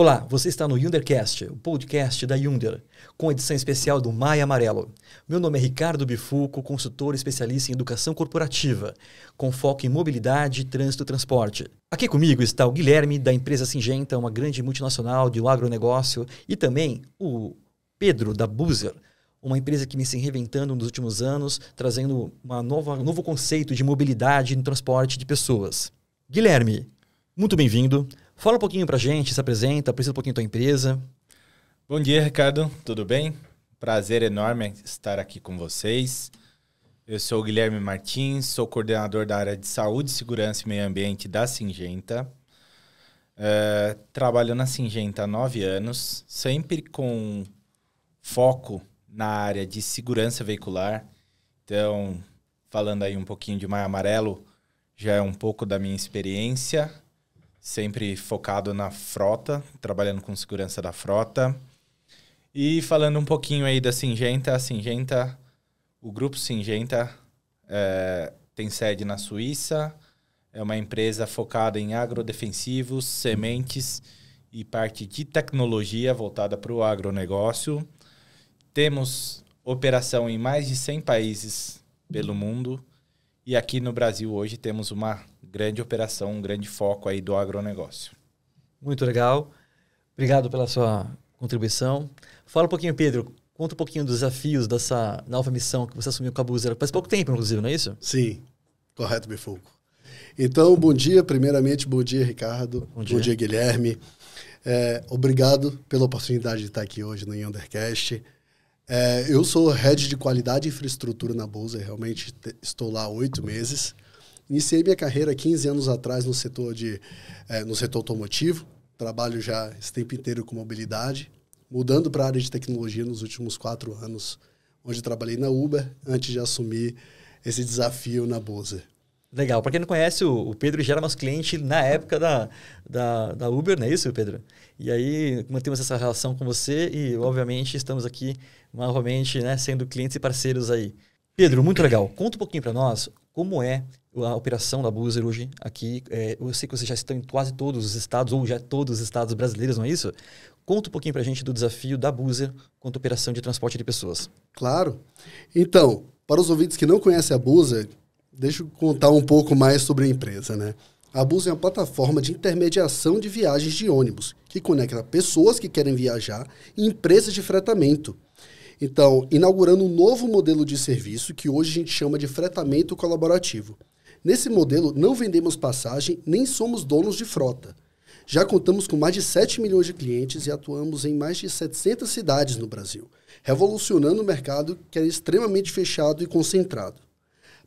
[0.00, 2.80] Olá, você está no Yundercast, o podcast da Yunder,
[3.16, 4.94] com edição especial do Maia Amarelo.
[5.28, 8.94] Meu nome é Ricardo Bifuco, consultor especialista em educação corporativa,
[9.36, 11.66] com foco em mobilidade, trânsito e transporte.
[11.90, 16.54] Aqui comigo está o Guilherme, da empresa Singenta, uma grande multinacional de um agronegócio, e
[16.54, 17.56] também o
[17.98, 18.94] Pedro, da Buzer,
[19.42, 23.74] uma empresa que me se reinventando nos últimos anos, trazendo uma nova, um novo conceito
[23.74, 25.90] de mobilidade no transporte de pessoas.
[26.30, 26.86] Guilherme,
[27.36, 28.08] muito bem-vindo.
[28.40, 31.02] Fala um pouquinho pra gente, se apresenta, apresenta um pouquinho a tua empresa.
[31.88, 32.70] Bom dia, Ricardo.
[32.84, 33.36] Tudo bem?
[33.80, 36.30] Prazer enorme estar aqui com vocês.
[37.04, 41.26] Eu sou o Guilherme Martins, sou coordenador da área de saúde, segurança e meio ambiente
[41.26, 42.32] da Singenta.
[43.36, 47.42] Uh, trabalho na Singenta há nove anos, sempre com
[48.20, 51.04] foco na área de segurança veicular.
[51.64, 52.22] Então,
[52.70, 54.46] falando aí um pouquinho de Maio Amarelo,
[54.94, 56.88] já é um pouco da minha experiência
[57.68, 61.54] sempre focado na frota, trabalhando com segurança da frota.
[62.54, 65.38] E falando um pouquinho aí da Singenta, a Singenta,
[66.00, 67.14] o grupo Singenta
[67.68, 69.94] é, tem sede na Suíça,
[70.50, 74.00] é uma empresa focada em agrodefensivos, sementes
[74.50, 77.86] e parte de tecnologia voltada para o agronegócio.
[78.72, 82.82] Temos operação em mais de 100 países pelo mundo
[83.48, 88.12] e aqui no Brasil hoje temos uma grande operação, um grande foco aí do agronegócio.
[88.78, 89.50] Muito legal.
[90.12, 92.10] Obrigado pela sua contribuição.
[92.44, 93.34] Fala um pouquinho, Pedro.
[93.54, 96.76] Conta um pouquinho dos desafios dessa nova missão que você assumiu com a Buzer.
[96.76, 97.96] Faz pouco tempo, inclusive, não é isso?
[97.98, 98.42] Sim,
[98.94, 99.72] correto, Bifoco.
[100.38, 101.24] Então, bom dia.
[101.24, 102.86] Primeiramente, bom dia, Ricardo.
[102.94, 103.98] Bom dia, bom dia Guilherme.
[104.62, 108.22] É, obrigado pela oportunidade de estar aqui hoje no Undercast.
[108.90, 111.84] É, eu sou head de qualidade e infraestrutura na Buzer.
[111.84, 113.94] Realmente estou lá há oito meses.
[114.48, 116.98] Iniciei minha carreira 15 anos atrás no setor, de,
[117.50, 118.66] é, no setor automotivo.
[118.96, 121.30] Trabalho já esse tempo inteiro com mobilidade.
[121.70, 124.38] Mudando para a área de tecnologia nos últimos quatro anos,
[124.82, 126.94] onde trabalhei na Uber, antes de assumir
[127.44, 128.84] esse desafio na Bozer.
[129.30, 129.60] Legal.
[129.60, 132.48] Para quem não conhece, o, Pedro já era nosso cliente na época da,
[132.88, 134.42] da, da Uber, não é isso, Pedro?
[134.78, 138.38] E aí mantemos essa relação com você e, obviamente, estamos aqui
[138.72, 140.94] novamente né, sendo clientes e parceiros aí.
[141.36, 142.08] Pedro, muito legal.
[142.08, 143.84] Conta um pouquinho para nós como é
[144.16, 146.02] a operação da Buzer hoje aqui.
[146.10, 148.98] É, eu sei que vocês já estão em quase todos os estados, ou já todos
[148.98, 150.12] os estados brasileiros, não é isso?
[150.66, 153.78] Conta um pouquinho para a gente do desafio da Buzer quanto à operação de transporte
[153.78, 154.28] de pessoas.
[154.52, 154.98] Claro.
[155.54, 157.88] Então, para os ouvintes que não conhecem a Buzer,
[158.32, 160.74] deixa eu contar um pouco mais sobre a empresa, né?
[161.14, 165.68] A Buzer é uma plataforma de intermediação de viagens de ônibus, que conecta pessoas que
[165.68, 166.46] querem viajar
[166.76, 168.16] e empresas de fretamento.
[168.80, 173.76] Então, inaugurando um novo modelo de serviço que hoje a gente chama de fretamento colaborativo.
[174.24, 177.74] Nesse modelo, não vendemos passagem nem somos donos de frota.
[178.26, 182.08] Já contamos com mais de 7 milhões de clientes e atuamos em mais de 700
[182.08, 183.08] cidades no Brasil,
[183.42, 187.00] revolucionando o mercado que era extremamente fechado e concentrado.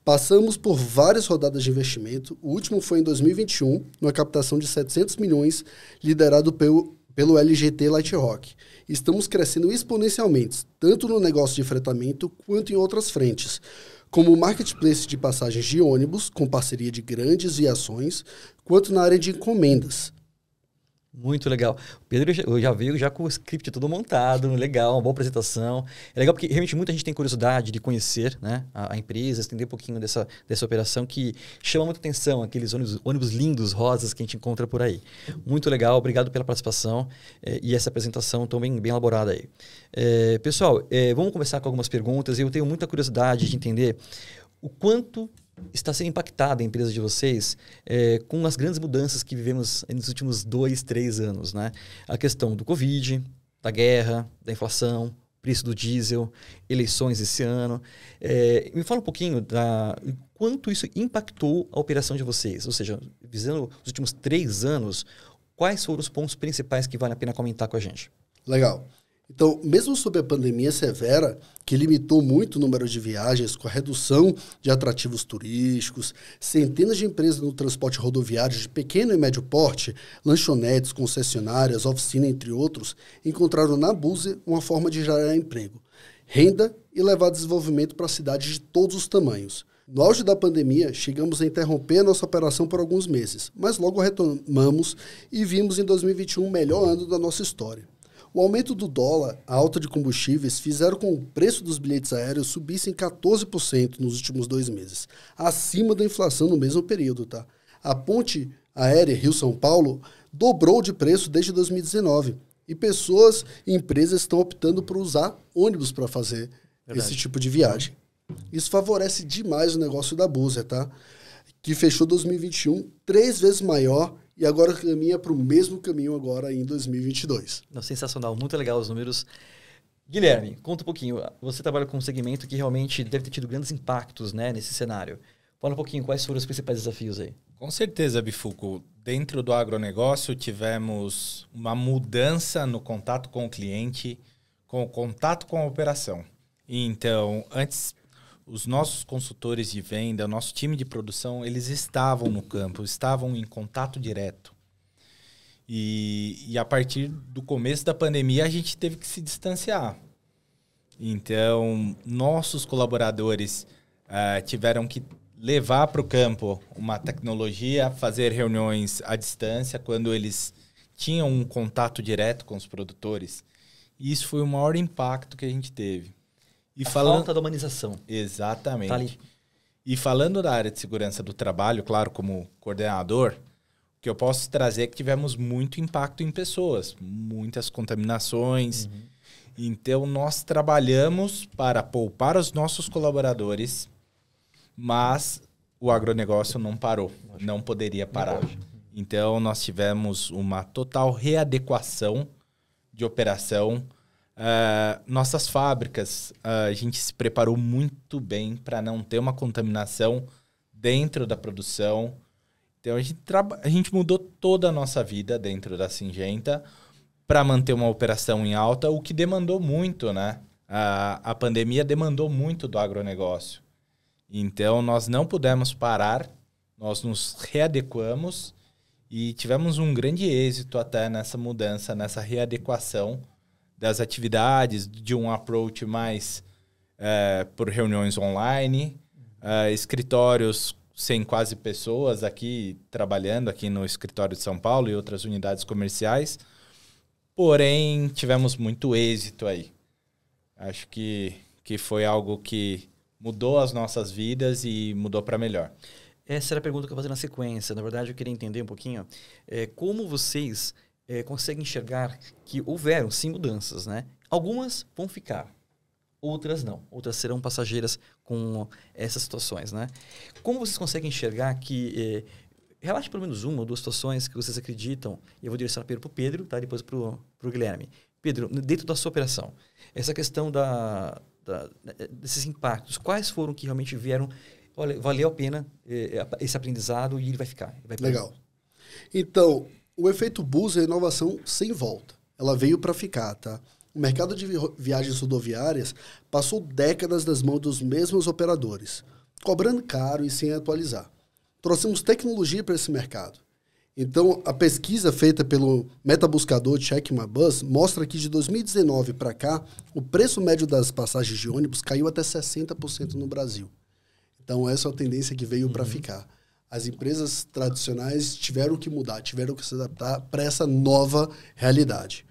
[0.06, 2.38] Passamos por várias rodadas de investimento.
[2.42, 5.64] O último foi em 2021, numa captação de 700 milhões,
[6.04, 8.54] liderado pelo, pelo LGT Lightrock.
[8.88, 13.62] Estamos crescendo exponencialmente, tanto no negócio de fretamento quanto em outras frentes,
[14.10, 18.26] como o marketplace de passagens de ônibus, com parceria de grandes viações,
[18.64, 20.14] quanto na área de encomendas.
[21.14, 21.76] Muito legal.
[22.02, 25.86] O Pedro já, já veio já com o script todo montado, legal, uma boa apresentação.
[26.16, 29.66] É legal porque realmente muita gente tem curiosidade de conhecer né, a, a empresa, entender
[29.66, 34.24] um pouquinho dessa, dessa operação que chama muita atenção, aqueles ônibus, ônibus lindos, rosas que
[34.24, 35.02] a gente encontra por aí.
[35.46, 37.10] Muito legal, obrigado pela participação
[37.44, 39.50] eh, e essa apresentação tão bem, bem elaborada aí.
[39.92, 42.40] Eh, pessoal, eh, vamos começar com algumas perguntas.
[42.40, 43.98] Eu tenho muita curiosidade de entender
[44.62, 45.30] o quanto
[45.74, 50.08] está sendo impactada a empresa de vocês é, com as grandes mudanças que vivemos nos
[50.08, 51.72] últimos dois, três anos, né?
[52.08, 53.24] A questão do Covid,
[53.62, 56.32] da guerra, da inflação, preço do diesel,
[56.70, 57.82] eleições esse ano.
[58.20, 59.96] É, me fala um pouquinho da
[60.34, 65.06] quanto isso impactou a operação de vocês, ou seja, visando os últimos três anos,
[65.56, 68.12] quais foram os pontos principais que vale a pena comentar com a gente?
[68.48, 68.88] Legal.
[69.34, 73.72] Então, mesmo sob a pandemia severa, que limitou muito o número de viagens, com a
[73.72, 79.96] redução de atrativos turísticos, centenas de empresas no transporte rodoviário de pequeno e médio porte,
[80.26, 82.94] lanchonetes, concessionárias, oficina, entre outros,
[83.24, 85.82] encontraram na Buse uma forma de gerar emprego,
[86.26, 89.66] renda e levar desenvolvimento para cidades de todos os tamanhos.
[89.88, 94.02] No auge da pandemia, chegamos a interromper a nossa operação por alguns meses, mas logo
[94.02, 94.98] retomamos
[95.32, 97.88] e vimos em 2021 o melhor ano da nossa história.
[98.34, 102.14] O aumento do dólar, a alta de combustíveis fizeram com que o preço dos bilhetes
[102.14, 105.08] aéreos subissem 14% nos últimos dois meses,
[105.38, 107.46] acima da inflação no mesmo período, tá?
[107.84, 110.02] A ponte aérea Rio-São Paulo
[110.32, 112.38] dobrou de preço desde 2019.
[112.68, 116.50] E pessoas e empresas estão optando por usar ônibus para fazer
[116.88, 117.10] Verdade.
[117.10, 117.94] esse tipo de viagem.
[118.54, 120.90] Isso favorece demais o negócio da Buser, tá?
[121.62, 126.66] Que fechou 2021 três vezes maior e agora caminha para o mesmo caminho agora em
[126.66, 127.62] 2022.
[127.72, 129.24] Não, sensacional, muito legal os números.
[130.10, 131.22] Guilherme, conta um pouquinho.
[131.40, 135.20] Você trabalha com um segmento que realmente deve ter tido grandes impactos né, nesse cenário.
[135.60, 137.36] Fala um pouquinho quais foram os principais desafios aí.
[137.60, 138.84] Com certeza, Bifuco.
[139.04, 144.18] Dentro do agronegócio, tivemos uma mudança no contato com o cliente,
[144.66, 146.26] com o contato com a operação.
[146.68, 147.94] Então, antes
[148.52, 153.34] os nossos consultores de venda, o nosso time de produção, eles estavam no campo, estavam
[153.34, 154.54] em contato direto.
[155.66, 159.98] E, e a partir do começo da pandemia, a gente teve que se distanciar.
[161.00, 163.66] Então, nossos colaboradores
[164.08, 165.02] uh, tiveram que
[165.40, 170.54] levar para o campo uma tecnologia, fazer reuniões à distância quando eles
[170.94, 173.46] tinham um contato direto com os produtores.
[173.98, 176.14] E isso foi o maior impacto que a gente teve.
[176.76, 177.16] E a falando...
[177.16, 178.00] falta da humanização.
[178.08, 178.90] Exatamente.
[178.90, 179.20] Tá ali.
[179.86, 184.50] E falando da área de segurança do trabalho, claro, como coordenador, o que eu posso
[184.50, 188.86] trazer é que tivemos muito impacto em pessoas, muitas contaminações.
[188.86, 189.02] Uhum.
[189.58, 193.90] Então, nós trabalhamos para poupar os nossos colaboradores,
[194.76, 195.42] mas
[195.80, 198.40] o agronegócio não parou, não poderia parar.
[198.94, 202.28] Então, nós tivemos uma total readequação
[202.94, 203.84] de operação
[204.42, 210.26] Uh, nossas fábricas, uh, a gente se preparou muito bem para não ter uma contaminação
[210.74, 212.16] dentro da produção.
[212.80, 213.20] Então a gente,
[213.62, 216.64] a gente mudou toda a nossa vida dentro da Singenta
[217.28, 220.40] para manter uma operação em alta, o que demandou muito, né?
[220.68, 223.62] A, a pandemia demandou muito do agronegócio.
[224.28, 226.28] Então nós não pudemos parar,
[226.76, 228.56] nós nos readequamos
[229.08, 233.22] e tivemos um grande êxito até nessa mudança, nessa readequação
[233.82, 236.44] das atividades, de um approach mais
[237.00, 238.96] é, por reuniões online,
[239.42, 245.26] é, escritórios sem quase pessoas aqui trabalhando aqui no escritório de São Paulo e outras
[245.26, 246.38] unidades comerciais.
[247.36, 249.72] Porém, tivemos muito êxito aí.
[250.56, 252.88] Acho que, que foi algo que
[253.20, 255.72] mudou as nossas vidas e mudou para melhor.
[256.24, 257.74] Essa era a pergunta que eu ia fazer na sequência.
[257.74, 259.08] Na verdade, eu queria entender um pouquinho
[259.48, 260.72] é, como vocês
[261.12, 264.06] é, consegue enxergar que houveram sim mudanças, né?
[264.30, 265.54] Algumas vão ficar,
[266.22, 266.84] outras não.
[266.90, 269.88] Outras serão passageiras com essas situações, né?
[270.42, 272.24] Como vocês conseguem enxergar que...
[272.28, 272.52] É,
[272.84, 276.08] relate pelo menos uma ou duas situações que vocês acreditam, eu vou direcionar primeiro para
[276.08, 276.60] o Pedro, tá?
[276.60, 277.88] depois para o Guilherme.
[278.22, 279.54] Pedro, dentro da sua operação,
[279.94, 281.70] essa questão da, da,
[282.10, 284.30] desses impactos, quais foram que realmente vieram
[284.76, 285.68] olha, valeu a pena
[286.40, 287.76] esse aprendizado e ele vai ficar.
[287.86, 288.34] Vai Legal.
[289.14, 289.68] Então,
[290.02, 292.16] o efeito bus é inovação sem volta.
[292.40, 293.60] Ela veio para ficar, tá?
[293.94, 295.94] O mercado de viagens rodoviárias
[296.32, 299.04] passou décadas das mãos dos mesmos operadores,
[299.44, 301.12] cobrando caro e sem atualizar.
[301.62, 303.40] Trouxemos tecnologia para esse mercado.
[303.96, 309.64] Então, a pesquisa feita pelo metabuscador Check My Bus mostra que de 2019 para cá,
[309.94, 313.70] o preço médio das passagens de ônibus caiu até 60% no Brasil.
[314.44, 315.74] Então, essa é a tendência que veio uhum.
[315.74, 316.28] para ficar
[316.72, 322.26] as empresas tradicionais tiveram que mudar, tiveram que se adaptar para essa nova realidade.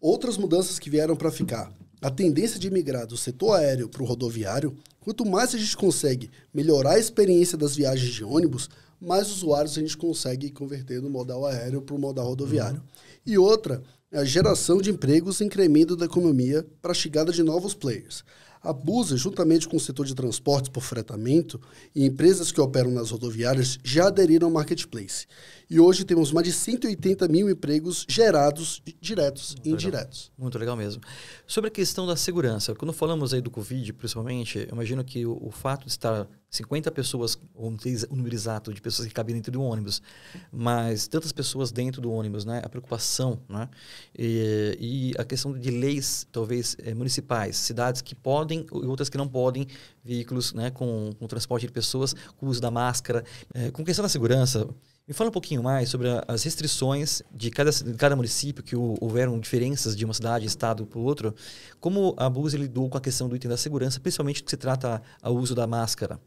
[0.00, 1.70] Outras mudanças que vieram para ficar.
[2.00, 6.30] A tendência de migrar do setor aéreo para o rodoviário, quanto mais a gente consegue
[6.52, 11.44] melhorar a experiência das viagens de ônibus, mais usuários a gente consegue converter do modal
[11.44, 12.80] aéreo para o modal rodoviário.
[12.80, 12.86] Uhum.
[13.26, 17.42] E outra, é a geração de empregos e incremento da economia para a chegada de
[17.42, 18.22] novos players.
[18.62, 21.60] A Busa, juntamente com o setor de transportes por fretamento
[21.94, 25.26] e empresas que operam nas rodoviárias, já aderiram ao marketplace.
[25.68, 30.30] E hoje temos mais de 180 mil empregos gerados diretos e indiretos.
[30.34, 30.42] Legal.
[30.42, 31.02] Muito legal mesmo.
[31.44, 35.38] Sobre a questão da segurança, quando falamos aí do Covid, principalmente, eu imagino que o,
[35.42, 39.50] o fato de estar 50 pessoas, ou o número exato de pessoas que cabem dentro
[39.50, 40.02] do ônibus,
[40.52, 42.60] mas tantas pessoas dentro do ônibus, né?
[42.62, 43.70] A preocupação, né?
[44.18, 49.16] E, e a questão de leis, talvez, é, municipais, cidades que podem e outras que
[49.16, 49.66] não podem,
[50.04, 53.24] veículos né, com, com transporte de pessoas, com uso da máscara.
[53.54, 54.68] É, com questão da segurança,
[55.06, 59.38] me fala um pouquinho mais sobre as restrições de cada, de cada município, que houveram
[59.40, 61.34] diferenças de uma cidade, estado para o outro.
[61.80, 65.02] Como a Buse lidou com a questão do item da segurança, principalmente que se trata
[65.20, 66.20] ao uso da máscara?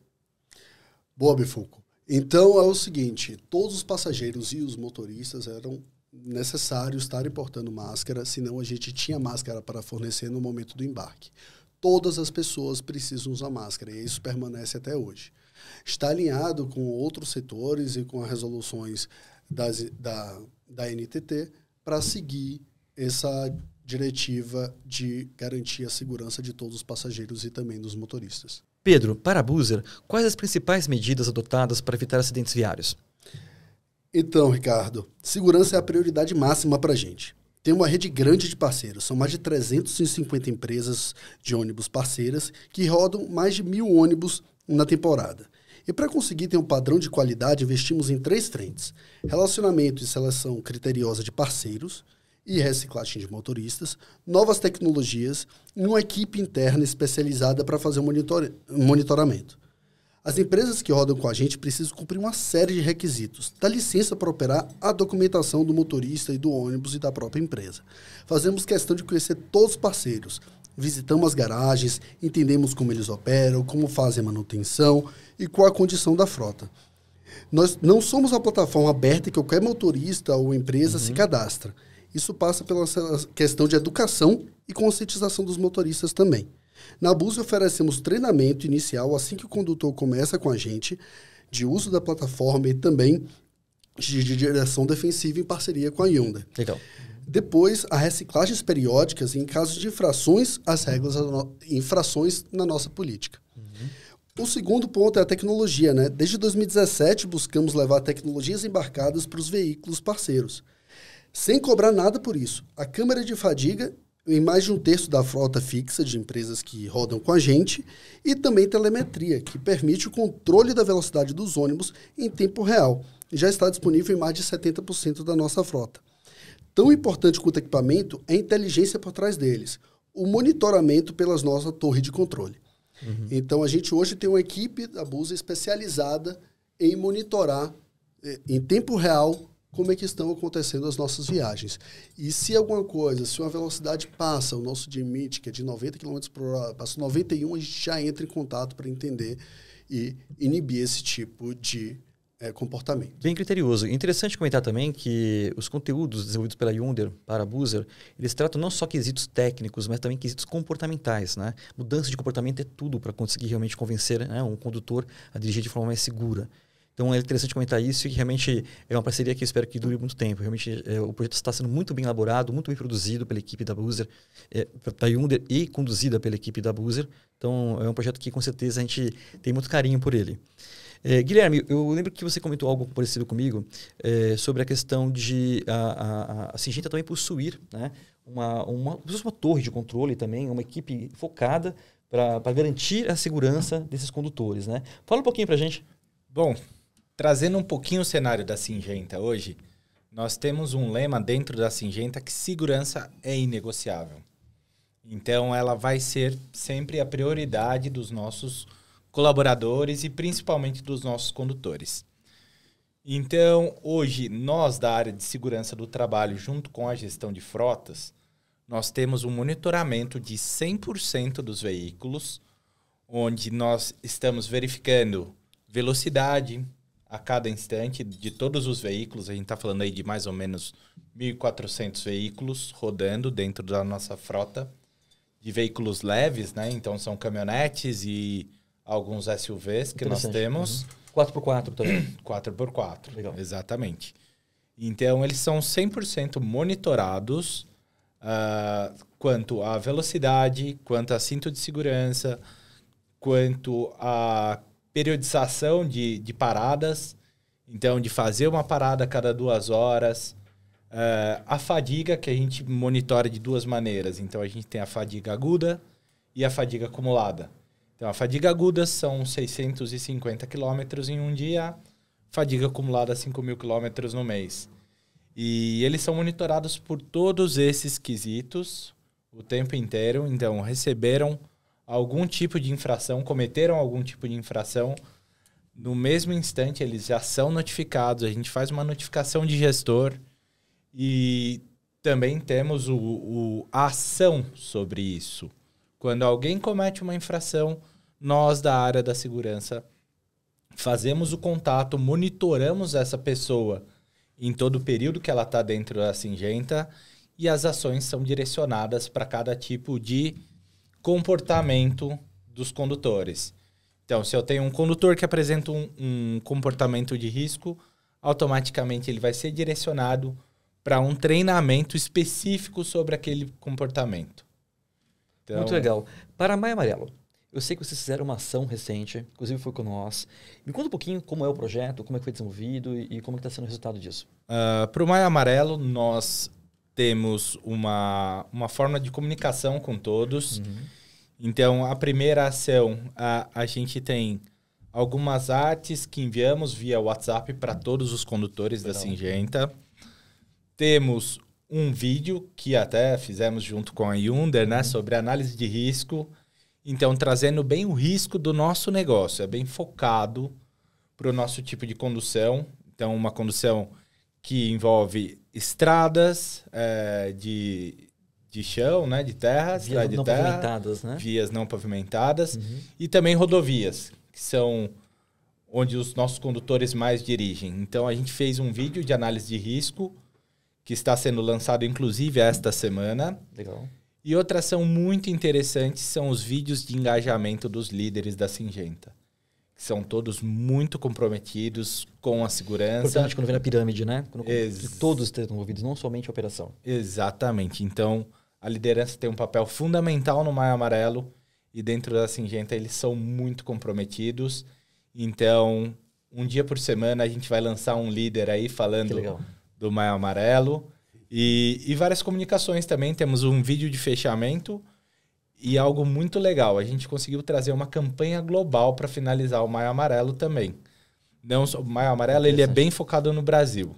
[1.16, 1.82] Boa, Bifuco.
[2.08, 5.82] Então é o seguinte: todos os passageiros e os motoristas eram
[6.24, 11.32] necessários estar importando máscara, senão a gente tinha máscara para fornecer no momento do embarque.
[11.80, 15.32] Todas as pessoas precisam usar máscara e isso permanece até hoje.
[15.84, 19.08] Está alinhado com outros setores e com as resoluções
[19.50, 21.52] das, da, da NTT
[21.84, 22.62] para seguir
[22.98, 23.56] essa
[23.86, 28.64] diretiva de garantir a segurança de todos os passageiros e também dos motoristas.
[28.84, 32.98] Pedro, para a Buser, quais as principais medidas adotadas para evitar acidentes viários?
[34.18, 37.36] Então, Ricardo, segurança é a prioridade máxima para a gente.
[37.62, 42.86] Tem uma rede grande de parceiros, são mais de 350 empresas de ônibus parceiras que
[42.86, 45.48] rodam mais de mil ônibus na temporada.
[45.86, 48.94] E para conseguir ter um padrão de qualidade, investimos em três frentes:
[49.28, 52.06] relacionamento e seleção criteriosa de parceiros
[52.46, 55.46] e reciclagem de motoristas, novas tecnologias
[55.76, 59.60] e uma equipe interna especializada para fazer o monitor monitoramento.
[60.26, 64.16] As empresas que rodam com a gente precisam cumprir uma série de requisitos, da licença
[64.16, 67.84] para operar à documentação do motorista e do ônibus e da própria empresa.
[68.26, 70.42] Fazemos questão de conhecer todos os parceiros,
[70.76, 75.06] visitamos as garagens, entendemos como eles operam, como fazem a manutenção
[75.38, 76.68] e qual a condição da frota.
[77.52, 81.04] Nós não somos uma plataforma aberta que qualquer motorista ou empresa uhum.
[81.04, 81.76] se cadastra.
[82.16, 82.86] Isso passa pela
[83.36, 86.48] questão de educação e conscientização dos motoristas também.
[87.00, 90.98] Na Bus oferecemos treinamento inicial assim que o condutor começa com a gente,
[91.50, 93.26] de uso da plataforma e também
[93.98, 96.44] de, de direção defensiva em parceria com a Hyundai.
[96.58, 96.80] Legal.
[97.28, 101.16] Depois, as reciclagens periódicas em caso de infrações às regras,
[101.68, 103.40] infrações na nossa política.
[103.58, 104.44] Uhum.
[104.44, 105.94] O segundo ponto é a tecnologia.
[105.94, 106.10] Né?
[106.10, 110.64] Desde 2017, buscamos levar tecnologias embarcadas para os veículos parceiros,
[111.34, 112.64] sem cobrar nada por isso.
[112.76, 113.96] A câmera de fadiga
[114.28, 117.86] em mais de um terço da frota fixa de empresas que rodam com a gente
[118.24, 123.04] e também telemetria, que permite o controle da velocidade dos ônibus em tempo real.
[123.32, 126.00] Já está disponível em mais de 70% da nossa frota.
[126.74, 129.80] Tão importante quanto o equipamento é a inteligência por trás deles,
[130.14, 132.56] o monitoramento pelas nossas torres de controle.
[133.02, 133.28] Uhum.
[133.30, 136.40] Então, a gente hoje tem uma equipe da Busa especializada
[136.80, 137.74] em monitorar
[138.24, 141.78] eh, em tempo real como é que estão acontecendo as nossas viagens.
[142.18, 146.00] E se alguma coisa, se uma velocidade passa o nosso limite, que é de 90
[146.00, 149.38] km por hora, passa 91, a gente já entra em contato para entender
[149.90, 151.98] e inibir esse tipo de
[152.40, 153.14] é, comportamento.
[153.22, 153.88] Bem criterioso.
[153.88, 157.86] Interessante comentar também que os conteúdos desenvolvidos pela Yunder para a Boozer,
[158.18, 161.36] eles tratam não só quesitos técnicos, mas também quesitos comportamentais.
[161.36, 161.54] Né?
[161.78, 165.70] Mudança de comportamento é tudo para conseguir realmente convencer né, um condutor a dirigir de
[165.70, 166.50] forma mais segura.
[166.96, 169.98] Então é interessante comentar isso e realmente é uma parceria que eu espero que dure
[169.98, 170.42] muito tempo.
[170.42, 173.76] Realmente é, o projeto está sendo muito bem elaborado, muito bem produzido pela equipe da
[173.76, 174.08] Boozer,
[174.50, 174.66] é,
[174.98, 177.06] da Yunder e conduzida pela equipe da Boozer.
[177.38, 180.40] Então é um projeto que com certeza a gente tem muito carinho por ele.
[181.04, 183.66] É, Guilherme, eu lembro que você comentou algo parecido comigo
[184.02, 187.92] é, sobre a questão de a, a, a Singenta também possuir né,
[188.26, 191.76] uma, uma, uma torre de controle também, uma equipe focada
[192.10, 194.66] para garantir a segurança desses condutores.
[194.66, 194.82] Né?
[195.06, 195.86] Fala um pouquinho para a gente.
[196.30, 196.56] Bom,
[197.18, 199.56] Trazendo um pouquinho o cenário da Singenta hoje,
[200.12, 204.22] nós temos um lema dentro da Singenta que segurança é inegociável.
[205.04, 208.68] Então, ela vai ser sempre a prioridade dos nossos
[209.12, 212.04] colaboradores e principalmente dos nossos condutores.
[213.06, 218.14] Então, hoje, nós da área de segurança do trabalho, junto com a gestão de frotas,
[218.68, 222.42] nós temos um monitoramento de 100% dos veículos,
[223.08, 225.34] onde nós estamos verificando
[225.68, 226.66] velocidade,
[227.16, 229.30] a cada instante de todos os veículos.
[229.30, 230.74] A gente está falando aí de mais ou menos
[231.18, 234.70] 1.400 veículos rodando dentro da nossa frota
[235.42, 236.70] de veículos leves, né?
[236.72, 238.50] Então são caminhonetes e
[238.84, 240.82] alguns SUVs que nós temos.
[240.82, 241.24] Uhum.
[241.24, 242.16] 4x4 também.
[242.26, 243.16] 4x4.
[243.16, 243.34] Legal.
[243.38, 244.14] Exatamente.
[244.78, 247.66] Então eles são 100% monitorados
[248.22, 252.40] uh, quanto à velocidade, quanto a cinto de segurança,
[253.20, 254.60] quanto a
[254.96, 257.18] periodização de, de paradas,
[257.68, 260.34] então de fazer uma parada a cada duas horas.
[260.90, 264.20] Uh, a fadiga, que a gente monitora de duas maneiras.
[264.20, 265.82] Então a gente tem a fadiga aguda
[266.34, 267.52] e a fadiga acumulada.
[267.98, 271.76] Então a fadiga aguda são 650 quilômetros em um dia,
[272.32, 274.70] fadiga acumulada 5 mil quilômetros no mês.
[275.36, 278.96] E eles são monitorados por todos esses quesitos
[279.30, 280.26] o tempo inteiro.
[280.26, 281.38] Então receberam
[281.86, 284.96] algum tipo de infração, cometeram algum tipo de infração,
[285.76, 290.14] no mesmo instante eles já são notificados, a gente faz uma notificação de gestor
[290.94, 291.62] e
[292.02, 295.50] também temos o, o, a ação sobre isso.
[296.00, 297.80] Quando alguém comete uma infração,
[298.20, 299.84] nós da área da segurança
[300.76, 303.86] fazemos o contato, monitoramos essa pessoa
[304.38, 306.90] em todo o período que ela está dentro da Singenta
[307.38, 310.36] e as ações são direcionadas para cada tipo de
[311.06, 313.54] comportamento dos condutores.
[314.04, 317.78] Então, se eu tenho um condutor que apresenta um, um comportamento de risco,
[318.20, 320.36] automaticamente ele vai ser direcionado
[320.84, 324.44] para um treinamento específico sobre aquele comportamento.
[325.44, 325.58] Então...
[325.58, 326.08] Muito legal.
[326.36, 327.12] Para Maia Amarelo,
[327.54, 330.28] eu sei que vocês fizeram uma ação recente, inclusive foi com nós.
[330.66, 333.22] Me conta um pouquinho como é o projeto, como é que foi desenvolvido e, e
[333.22, 334.28] como está sendo o resultado disso.
[334.50, 336.50] Uh, para o Maia Amarelo, nós
[336.96, 340.60] temos uma, uma forma de comunicação com todos.
[340.60, 340.78] Uhum.
[341.40, 344.40] Então, a primeira ação, a, a gente tem
[344.94, 348.94] algumas artes que enviamos via WhatsApp para todos os condutores Legal.
[348.94, 349.74] da Singenta.
[350.78, 354.84] Temos um vídeo que até fizemos junto com a Yunder, né, uhum.
[354.86, 356.30] sobre análise de risco.
[356.86, 360.56] Então, trazendo bem o risco do nosso negócio, é bem focado
[361.18, 362.66] para o nosso tipo de condução.
[362.94, 363.90] Então, uma condução
[364.46, 367.96] que envolve estradas é, de,
[368.52, 371.16] de chão, né, de terra, vias de não terra, pavimentadas, né?
[371.18, 372.80] vias não pavimentadas uhum.
[373.00, 374.88] e também rodovias, que são
[375.68, 377.72] onde os nossos condutores mais dirigem.
[377.82, 380.16] Então a gente fez um vídeo de análise de risco
[380.84, 383.40] que está sendo lançado inclusive esta semana.
[383.58, 383.90] Legal.
[384.24, 389.12] E outra ação muito interessante são os vídeos de engajamento dos líderes da Singenta
[389.76, 393.08] que são todos muito comprometidos com a segurança.
[393.08, 394.26] Importante quando vem na pirâmide, né?
[394.32, 396.74] Quando Ex todos estão envolvidos, não somente a operação.
[396.84, 397.84] Exatamente.
[397.84, 398.26] Então,
[398.60, 401.32] a liderança tem um papel fundamental no Maio Amarelo
[401.72, 404.66] e dentro da Singenta eles são muito comprometidos.
[405.14, 405.94] Então,
[406.32, 409.40] um dia por semana a gente vai lançar um líder aí falando
[409.78, 410.92] do Maio Amarelo.
[411.30, 413.14] E, e várias comunicações também.
[413.14, 414.84] Temos um vídeo de fechamento
[415.62, 419.92] e algo muito legal, a gente conseguiu trazer uma campanha global para finalizar o Maio
[419.92, 420.74] Amarelo também.
[421.48, 423.96] Não, o Maio Amarelo ele é bem focado no Brasil.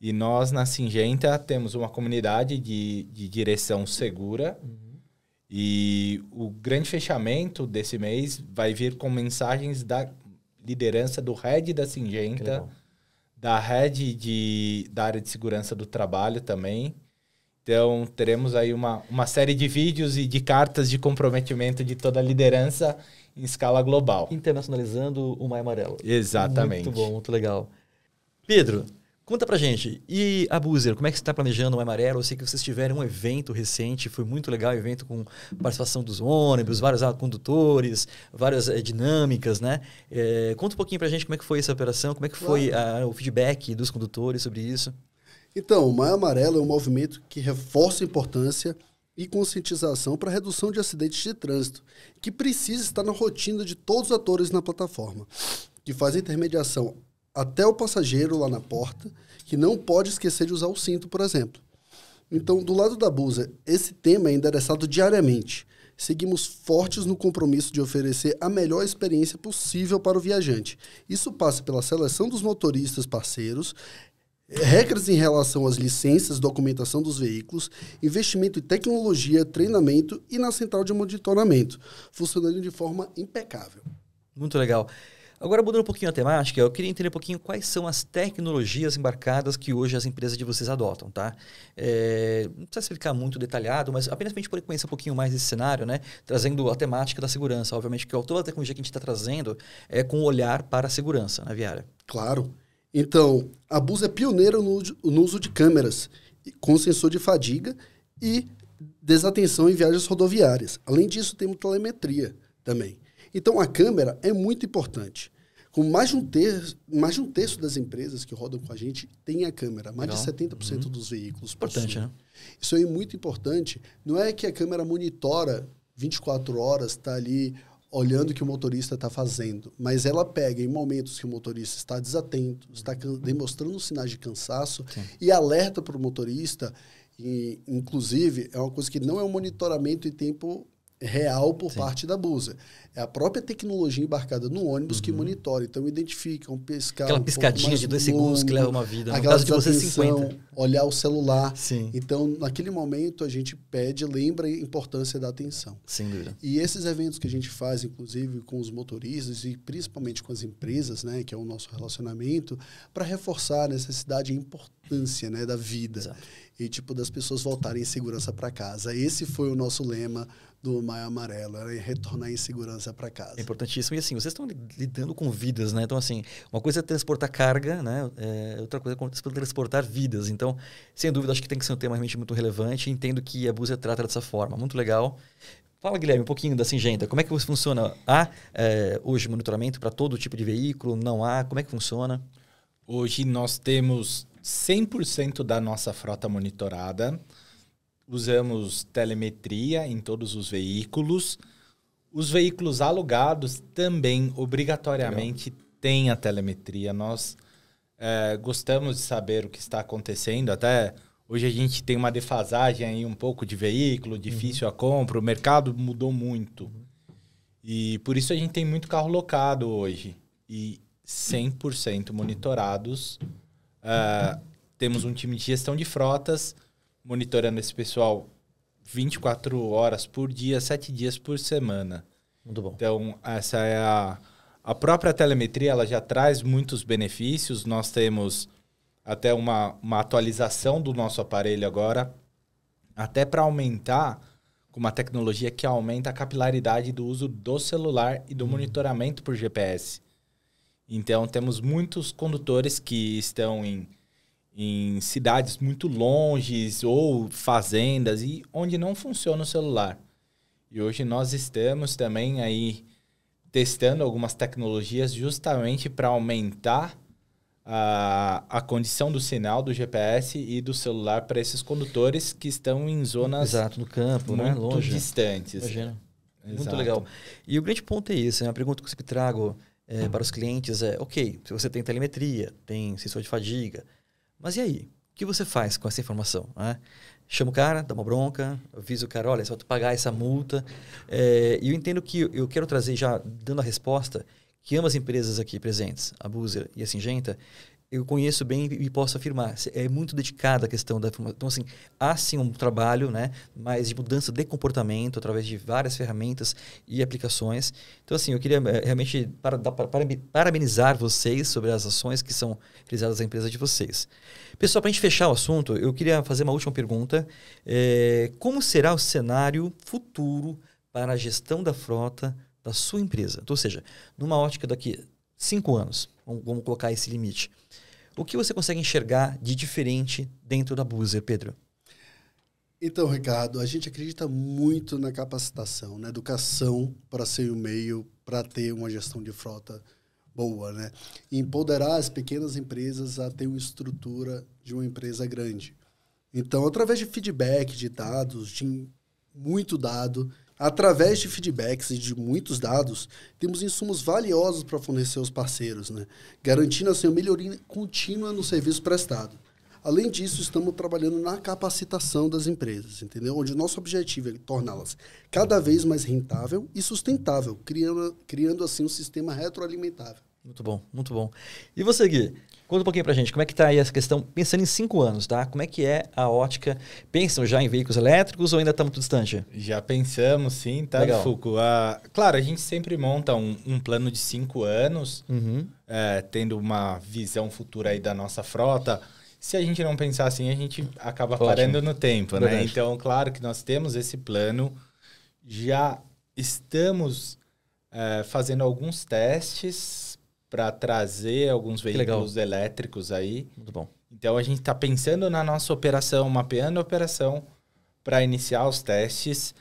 [0.00, 4.58] E nós, na Singenta, temos uma comunidade de, de direção segura.
[4.62, 5.00] Uhum.
[5.50, 10.08] E o grande fechamento desse mês vai vir com mensagens da
[10.64, 12.68] liderança do Head da Singenta,
[13.36, 16.94] da Head de, da área de segurança do trabalho também
[17.66, 22.20] então, teremos aí uma, uma série de vídeos e de cartas de comprometimento de toda
[22.20, 22.96] a liderança
[23.36, 24.28] em escala global.
[24.30, 25.96] Internacionalizando o Maio Amarelo.
[26.04, 26.84] Exatamente.
[26.84, 27.68] Muito bom, muito legal.
[28.46, 28.86] Pedro,
[29.24, 30.00] conta pra gente.
[30.08, 32.20] E a Buzer, como é que você está planejando o Maio Amarelo?
[32.20, 35.24] Eu sei que vocês tiveram um evento recente, foi muito legal, um evento com
[35.60, 39.80] participação dos ônibus, vários condutores, várias é, dinâmicas, né?
[40.08, 42.38] É, conta um pouquinho pra gente como é que foi essa operação, como é que
[42.38, 44.94] foi a, o feedback dos condutores sobre isso.
[45.58, 48.76] Então, o Maio Amarelo é um movimento que reforça a importância
[49.16, 51.82] e conscientização para a redução de acidentes de trânsito,
[52.20, 55.26] que precisa estar na rotina de todos os atores na plataforma,
[55.82, 56.94] que faz a intermediação
[57.34, 59.10] até o passageiro lá na porta,
[59.46, 61.62] que não pode esquecer de usar o cinto, por exemplo.
[62.30, 65.66] Então, do lado da Busa, esse tema é endereçado diariamente.
[65.96, 70.78] Seguimos fortes no compromisso de oferecer a melhor experiência possível para o viajante.
[71.08, 73.74] Isso passa pela seleção dos motoristas parceiros,
[74.48, 77.70] regras em relação às licenças, documentação dos veículos,
[78.02, 81.78] investimento em tecnologia, treinamento e na central de monitoramento,
[82.12, 83.82] funcionando de forma impecável.
[84.34, 84.88] Muito legal.
[85.38, 88.96] Agora, mudando um pouquinho a temática, eu queria entender um pouquinho quais são as tecnologias
[88.96, 91.34] embarcadas que hoje as empresas de vocês adotam, tá?
[91.76, 95.14] É, não precisa explicar muito detalhado, mas apenas para a gente poder conhecer um pouquinho
[95.14, 96.00] mais desse cenário, né?
[96.24, 97.76] Trazendo a temática da segurança.
[97.76, 99.58] Obviamente que toda a tecnologia que a gente está trazendo
[99.90, 101.84] é com um olhar para a segurança na viária.
[102.06, 102.54] Claro.
[102.98, 106.08] Então, a Bus é pioneira no, no uso de câmeras
[106.58, 107.76] com sensor de fadiga
[108.22, 108.46] e
[109.02, 110.80] desatenção em viagens rodoviárias.
[110.86, 112.96] Além disso, temos telemetria também.
[113.34, 115.30] Então, a câmera é muito importante.
[115.70, 118.76] Com mais de um terço, mais de um terço das empresas que rodam com a
[118.76, 119.92] gente tem a câmera.
[119.92, 120.24] Mais Legal.
[120.24, 120.90] de 70% uhum.
[120.90, 122.10] dos veículos Importante, né?
[122.58, 123.78] Isso aí é muito importante.
[124.06, 127.54] Não é que a câmera monitora 24 horas, está ali
[127.90, 131.78] olhando o que o motorista está fazendo, mas ela pega em momentos que o motorista
[131.78, 135.02] está desatento, está demonstrando sinais de cansaço Sim.
[135.20, 136.72] e alerta para o motorista.
[137.18, 140.66] E, inclusive, é uma coisa que não é um monitoramento em tempo
[141.00, 141.78] real por Sim.
[141.78, 142.56] parte da Busa.
[142.94, 145.02] É a própria tecnologia embarcada no ônibus uhum.
[145.02, 145.64] que monitora.
[145.64, 147.04] Então, identifica um piscar.
[147.04, 149.14] Aquela um piscadinha de dois longo, segundos que leva uma vida.
[149.14, 150.34] No caso de você 50.
[150.56, 151.54] olhar o celular.
[151.54, 151.90] Sim.
[151.92, 155.76] Então, naquele momento, a gente pede, lembra a importância da atenção.
[155.84, 156.36] Sem dúvida.
[156.42, 160.42] E esses eventos que a gente faz, inclusive com os motoristas e principalmente com as
[160.42, 162.58] empresas, né, que é o nosso relacionamento,
[162.94, 166.00] para reforçar a necessidade e a importância né, da vida.
[166.00, 166.18] Exato.
[166.58, 168.94] E, tipo, das pessoas voltarem em segurança para casa.
[168.94, 170.26] Esse foi o nosso lema
[170.62, 173.34] do Maio Amarelo, era retornar em segurança para casa.
[173.36, 173.94] É importantíssimo.
[173.94, 175.82] E assim, vocês estão lidando com vidas, né?
[175.82, 178.10] Então, assim, uma coisa é transportar carga, né?
[178.16, 180.28] É, outra coisa é transportar vidas.
[180.28, 180.56] Então,
[180.94, 182.90] sem dúvida, acho que tem que ser um tema realmente muito relevante.
[182.90, 184.56] Entendo que a Busa trata dessa forma.
[184.56, 185.18] Muito legal.
[185.78, 187.06] Fala, Guilherme, um pouquinho da Singenta.
[187.06, 187.94] Como é que funciona?
[188.06, 190.96] Há é, hoje monitoramento para todo tipo de veículo?
[190.96, 191.44] Não há?
[191.44, 192.20] Como é que funciona?
[192.84, 197.20] Hoje nós temos 100% da nossa frota monitorada.
[198.06, 201.36] Usamos telemetria em todos os veículos.
[202.12, 205.66] Os veículos alugados também, obrigatoriamente, Legal.
[205.80, 206.92] têm a telemetria.
[206.92, 207.36] Nós
[207.98, 210.50] é, gostamos de saber o que está acontecendo.
[210.50, 210.94] Até
[211.28, 214.72] hoje a gente tem uma defasagem aí um pouco de veículo, difícil uhum.
[214.72, 215.18] a compra.
[215.18, 216.66] O mercado mudou muito.
[216.66, 216.84] Uhum.
[217.64, 220.16] E por isso a gente tem muito carro locado hoje.
[220.48, 223.18] E 100% monitorados.
[223.86, 224.40] Uh,
[224.76, 226.54] temos um time de gestão de frotas
[227.04, 228.28] monitorando esse pessoal
[228.84, 232.04] 24 horas por dia, 7 dias por semana.
[232.44, 232.72] Muito bom.
[232.74, 234.18] Então, essa é a
[234.66, 237.64] a própria telemetria ela já traz muitos benefícios.
[237.64, 238.48] Nós temos
[239.04, 242.12] até uma, uma atualização do nosso aparelho agora,
[242.96, 244.20] até para aumentar
[244.72, 248.50] com uma tecnologia que aumenta a capilaridade do uso do celular e do uhum.
[248.50, 250.00] monitoramento por GPS.
[250.88, 253.88] Então, temos muitos condutores que estão em,
[254.56, 259.98] em cidades muito longes ou fazendas e onde não funciona o celular.
[260.70, 262.84] E hoje nós estamos também aí
[263.50, 266.96] testando algumas tecnologias justamente para aumentar
[267.64, 272.88] a, a condição do sinal do GPS e do celular para esses condutores que estão
[272.88, 274.44] em zonas Exato, no campo, né?
[274.44, 274.60] muito né?
[274.60, 274.90] longe.
[274.90, 275.64] distantes.
[275.64, 275.96] Imagina.
[276.44, 276.58] Exato.
[276.58, 277.04] Muito legal.
[277.46, 279.56] E o grande ponto é isso, é uma pergunta que eu sempre trago
[279.88, 283.84] é, para os clientes é, ok, se você tem telemetria, tem sensor de fadiga,
[284.38, 284.90] mas e aí?
[285.12, 286.46] O que você faz com essa informação?
[286.54, 286.78] Né?
[287.28, 290.64] chama o cara, dá uma bronca, avisa o cara, olha, só tu pagar essa multa.
[291.08, 294.24] É, e eu entendo que eu quero trazer, já dando a resposta,
[294.62, 297.38] que ambas as empresas aqui presentes, a Buzer e a Singenta,
[297.90, 299.54] eu conheço bem e posso afirmar.
[299.72, 301.34] É muito dedicada a questão da informação.
[301.36, 301.64] Então, assim,
[302.00, 303.30] há sim um trabalho, né?
[303.54, 307.72] Mas de mudança de comportamento através de várias ferramentas e aplicações.
[308.04, 309.88] Então, assim, eu queria eh, realmente para, para,
[310.32, 314.08] parabenizar vocês sobre as ações que são realizadas na empresa de vocês.
[314.58, 317.26] Pessoal, para a gente fechar o assunto, eu queria fazer uma última pergunta.
[317.64, 320.58] É, como será o cenário futuro
[320.92, 323.38] para a gestão da frota da sua empresa?
[323.42, 323.84] Então, ou seja,
[324.18, 325.04] numa ótica daqui
[325.36, 327.50] cinco anos, vamos colocar esse limite.
[328.16, 331.54] O que você consegue enxergar de diferente dentro da Buzer, Pedro?
[332.80, 338.42] Então, Ricardo, a gente acredita muito na capacitação, na educação para ser o meio para
[338.42, 339.82] ter uma gestão de frota
[340.34, 340.90] boa, né?
[341.30, 345.74] Empoderar as pequenas empresas a ter uma estrutura de uma empresa grande.
[346.32, 348.88] Então, através de feedback, de dados, de
[349.34, 355.28] muito dado, Através de feedbacks e de muitos dados, temos insumos valiosos para fornecer aos
[355.28, 356.06] parceiros, né?
[356.42, 359.38] garantindo assim, a melhoria contínua no serviço prestado.
[359.84, 363.36] Além disso, estamos trabalhando na capacitação das empresas, entendeu?
[363.36, 364.96] Onde o nosso objetivo é torná-las
[365.30, 370.25] cada vez mais rentável e sustentável, criando, criando assim um sistema retroalimentável.
[370.46, 371.28] Muito bom, muito bom.
[371.76, 372.32] E você, Gui?
[372.68, 375.02] Conta um pouquinho pra gente, como é que tá aí essa questão, pensando em cinco
[375.02, 375.44] anos, tá?
[375.44, 376.78] Como é que é a ótica?
[377.10, 379.44] Pensam já em veículos elétricos ou ainda está muito distante?
[379.52, 381.22] Já pensamos, sim, tá, Legal.
[381.22, 381.58] Fuco?
[381.58, 385.66] Ah, claro, a gente sempre monta um, um plano de cinco anos, uhum.
[385.86, 389.00] é, tendo uma visão futura aí da nossa frota.
[389.40, 391.48] Se a gente não pensar assim, a gente acaba Ótimo.
[391.48, 392.40] parando no tempo, né?
[392.40, 392.64] Verdade.
[392.64, 392.70] né?
[392.70, 394.72] Então, claro que nós temos esse plano,
[395.44, 395.98] já
[396.36, 397.36] estamos
[397.90, 400.05] é, fazendo alguns testes
[400.48, 403.48] para trazer alguns veículos elétricos aí.
[403.56, 403.88] Muito bom.
[404.10, 407.44] Então a gente está pensando na nossa operação, mapeando a operação
[408.02, 409.54] para iniciar os testes,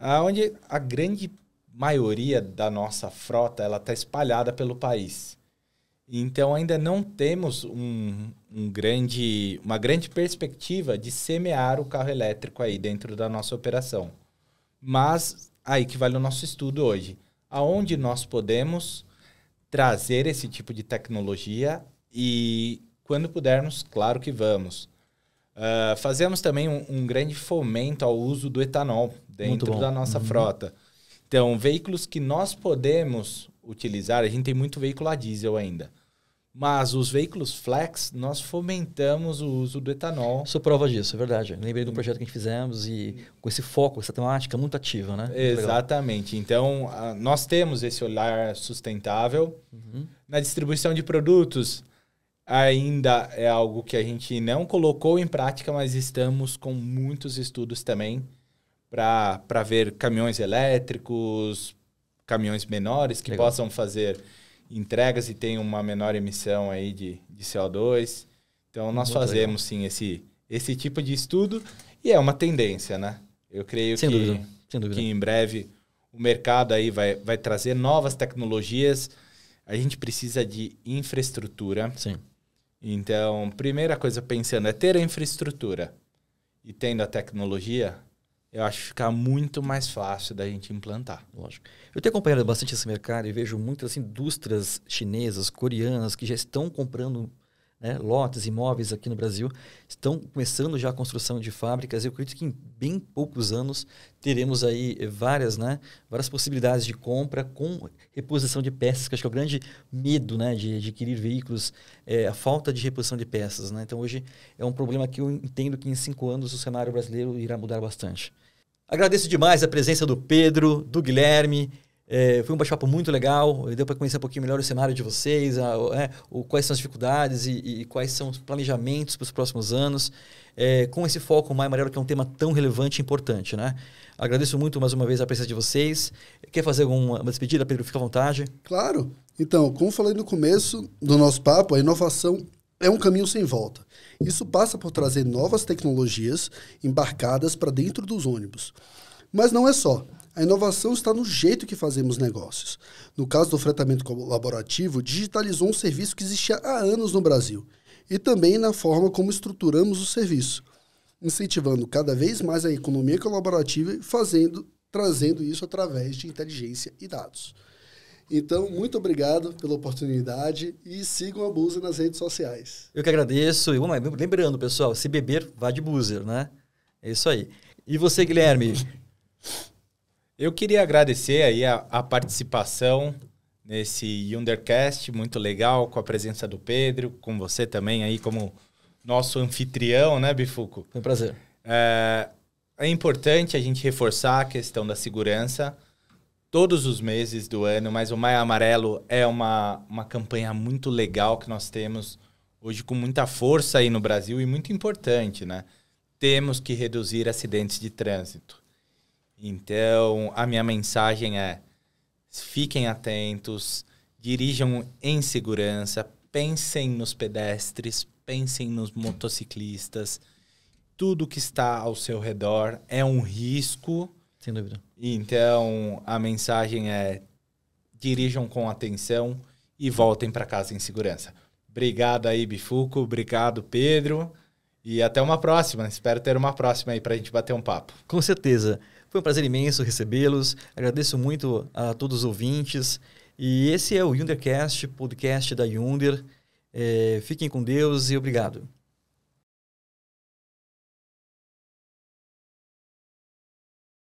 [0.00, 1.30] onde a grande
[1.72, 5.36] maioria da nossa frota ela está espalhada pelo país.
[6.08, 12.62] Então ainda não temos um, um, grande, uma grande perspectiva de semear o carro elétrico
[12.62, 14.10] aí dentro da nossa operação.
[14.80, 17.18] Mas aí que vale o nosso estudo hoje.
[17.48, 19.04] Aonde nós podemos
[19.74, 24.88] trazer esse tipo de tecnologia e, quando pudermos, claro que vamos.
[25.56, 30.24] Uh, fazemos também um, um, grande fomento ao uso do etanol dentro da nossa uhum.
[30.24, 30.74] frota.
[31.26, 35.90] Então, veículos que nós podemos utilizar, a gente tem muito veículo a diesel ainda.
[36.56, 40.46] Mas os veículos flex, nós fomentamos o uso do etanol.
[40.46, 41.58] Sou prova disso, é verdade.
[41.60, 45.16] Lembrei do projeto que a gente fizemos e com esse foco, essa temática muito ativa,
[45.16, 45.32] né?
[45.34, 46.36] Exatamente.
[46.36, 46.88] Então,
[47.18, 49.58] nós temos esse olhar sustentável.
[49.72, 50.06] Uhum.
[50.28, 51.82] Na distribuição de produtos,
[52.46, 57.82] ainda é algo que a gente não colocou em prática, mas estamos com muitos estudos
[57.82, 58.22] também
[58.88, 61.74] para ver caminhões elétricos,
[62.24, 63.46] caminhões menores que Legal.
[63.46, 64.22] possam fazer
[64.78, 68.26] entregas e tem uma menor emissão aí de, de CO2.
[68.70, 69.82] Então, nós Muito fazemos, legal.
[69.82, 71.62] sim, esse, esse tipo de estudo
[72.02, 73.20] e é uma tendência, né?
[73.50, 74.18] Eu creio sem que...
[74.18, 74.48] Dúvida.
[74.68, 75.00] Sem dúvida.
[75.00, 75.70] que em breve
[76.12, 79.10] o mercado aí vai, vai trazer novas tecnologias.
[79.64, 81.92] A gente precisa de infraestrutura.
[81.96, 82.16] Sim.
[82.82, 85.94] Então, primeira coisa pensando é ter a infraestrutura
[86.64, 87.96] e tendo a tecnologia,
[88.54, 91.26] eu acho que fica muito mais fácil da gente implantar.
[91.34, 91.66] Lógico.
[91.92, 96.70] Eu tenho acompanhado bastante esse mercado e vejo muitas indústrias chinesas, coreanas, que já estão
[96.70, 97.28] comprando
[97.80, 99.50] né, lotes, imóveis aqui no Brasil,
[99.88, 102.04] estão começando já a construção de fábricas.
[102.04, 103.86] Eu acredito que em bem poucos anos
[104.20, 109.26] teremos aí várias, né, várias possibilidades de compra com reposição de peças, que acho que
[109.26, 111.72] é o grande medo né, de, adquirir veículos,
[112.06, 113.72] é a falta de reposição de peças.
[113.72, 113.82] Né?
[113.82, 114.24] Então hoje
[114.56, 117.80] é um problema que eu entendo que em cinco anos o cenário brasileiro irá mudar
[117.80, 118.32] bastante.
[118.88, 121.70] Agradeço demais a presença do Pedro, do Guilherme.
[122.06, 125.02] É, foi um bate-papo muito legal, deu para conhecer um pouquinho melhor o cenário de
[125.02, 129.24] vocês, a, é, o, quais são as dificuldades e, e, quais são os planejamentos para
[129.24, 130.12] os próximos anos,
[130.54, 133.56] é, com esse foco mais amarelo, que é um tema tão relevante e importante.
[133.56, 133.74] Né?
[134.18, 136.12] Agradeço muito mais uma vez a presença de vocês.
[136.52, 137.84] Quer fazer alguma despedida, Pedro?
[137.84, 138.44] Fica à vontade.
[138.62, 139.10] Claro.
[139.40, 142.46] Então, como falei no começo do nosso papo, a inovação
[142.84, 143.80] é um caminho sem volta.
[144.20, 146.50] Isso passa por trazer novas tecnologias
[146.82, 148.74] embarcadas para dentro dos ônibus.
[149.32, 150.06] Mas não é só.
[150.36, 152.78] A inovação está no jeito que fazemos negócios.
[153.16, 157.66] No caso do fretamento colaborativo, digitalizou um serviço que existia há anos no Brasil
[158.10, 160.62] e também na forma como estruturamos o serviço,
[161.22, 167.08] incentivando cada vez mais a economia colaborativa e fazendo, trazendo isso através de inteligência e
[167.08, 167.54] dados.
[168.30, 172.90] Então, muito obrigado pela oportunidade e sigam a Buzer nas redes sociais.
[172.94, 173.74] Eu que agradeço.
[173.74, 176.50] E lembrando, pessoal, se beber, vá de Buzer, né?
[177.02, 177.48] É isso aí.
[177.86, 178.74] E você, Guilherme?
[180.38, 183.14] Eu queria agradecer aí a, a participação
[183.64, 188.52] nesse Yundercast, muito legal, com a presença do Pedro, com você também aí como
[189.04, 190.86] nosso anfitrião, né, Bifuco?
[190.90, 191.34] Foi um prazer.
[191.62, 192.28] É,
[192.78, 195.76] é importante a gente reforçar a questão da segurança
[196.54, 201.36] todos os meses do ano, mas o Maio Amarelo é uma, uma campanha muito legal
[201.36, 202.16] que nós temos
[202.60, 205.64] hoje com muita força aí no Brasil e muito importante, né?
[206.16, 208.62] Temos que reduzir acidentes de trânsito.
[209.36, 211.60] Então, a minha mensagem é:
[212.30, 213.84] fiquem atentos,
[214.20, 220.20] dirijam em segurança, pensem nos pedestres, pensem nos motociclistas.
[220.96, 224.08] Tudo que está ao seu redor é um risco.
[224.44, 224.78] Sem dúvida.
[225.00, 227.22] Então, a mensagem é:
[227.98, 229.40] dirijam com atenção
[229.78, 231.32] e voltem para casa em segurança.
[231.66, 233.00] Obrigado aí, Bifuco.
[233.00, 234.30] Obrigado, Pedro.
[234.84, 235.88] E até uma próxima.
[235.88, 237.94] Espero ter uma próxima aí para a gente bater um papo.
[238.06, 238.78] Com certeza.
[239.08, 240.54] Foi um prazer imenso recebê-los.
[240.76, 243.00] Agradeço muito a todos os ouvintes.
[243.38, 246.22] E esse é o Yundercast, podcast da Yunder.
[246.70, 248.68] É, fiquem com Deus e obrigado.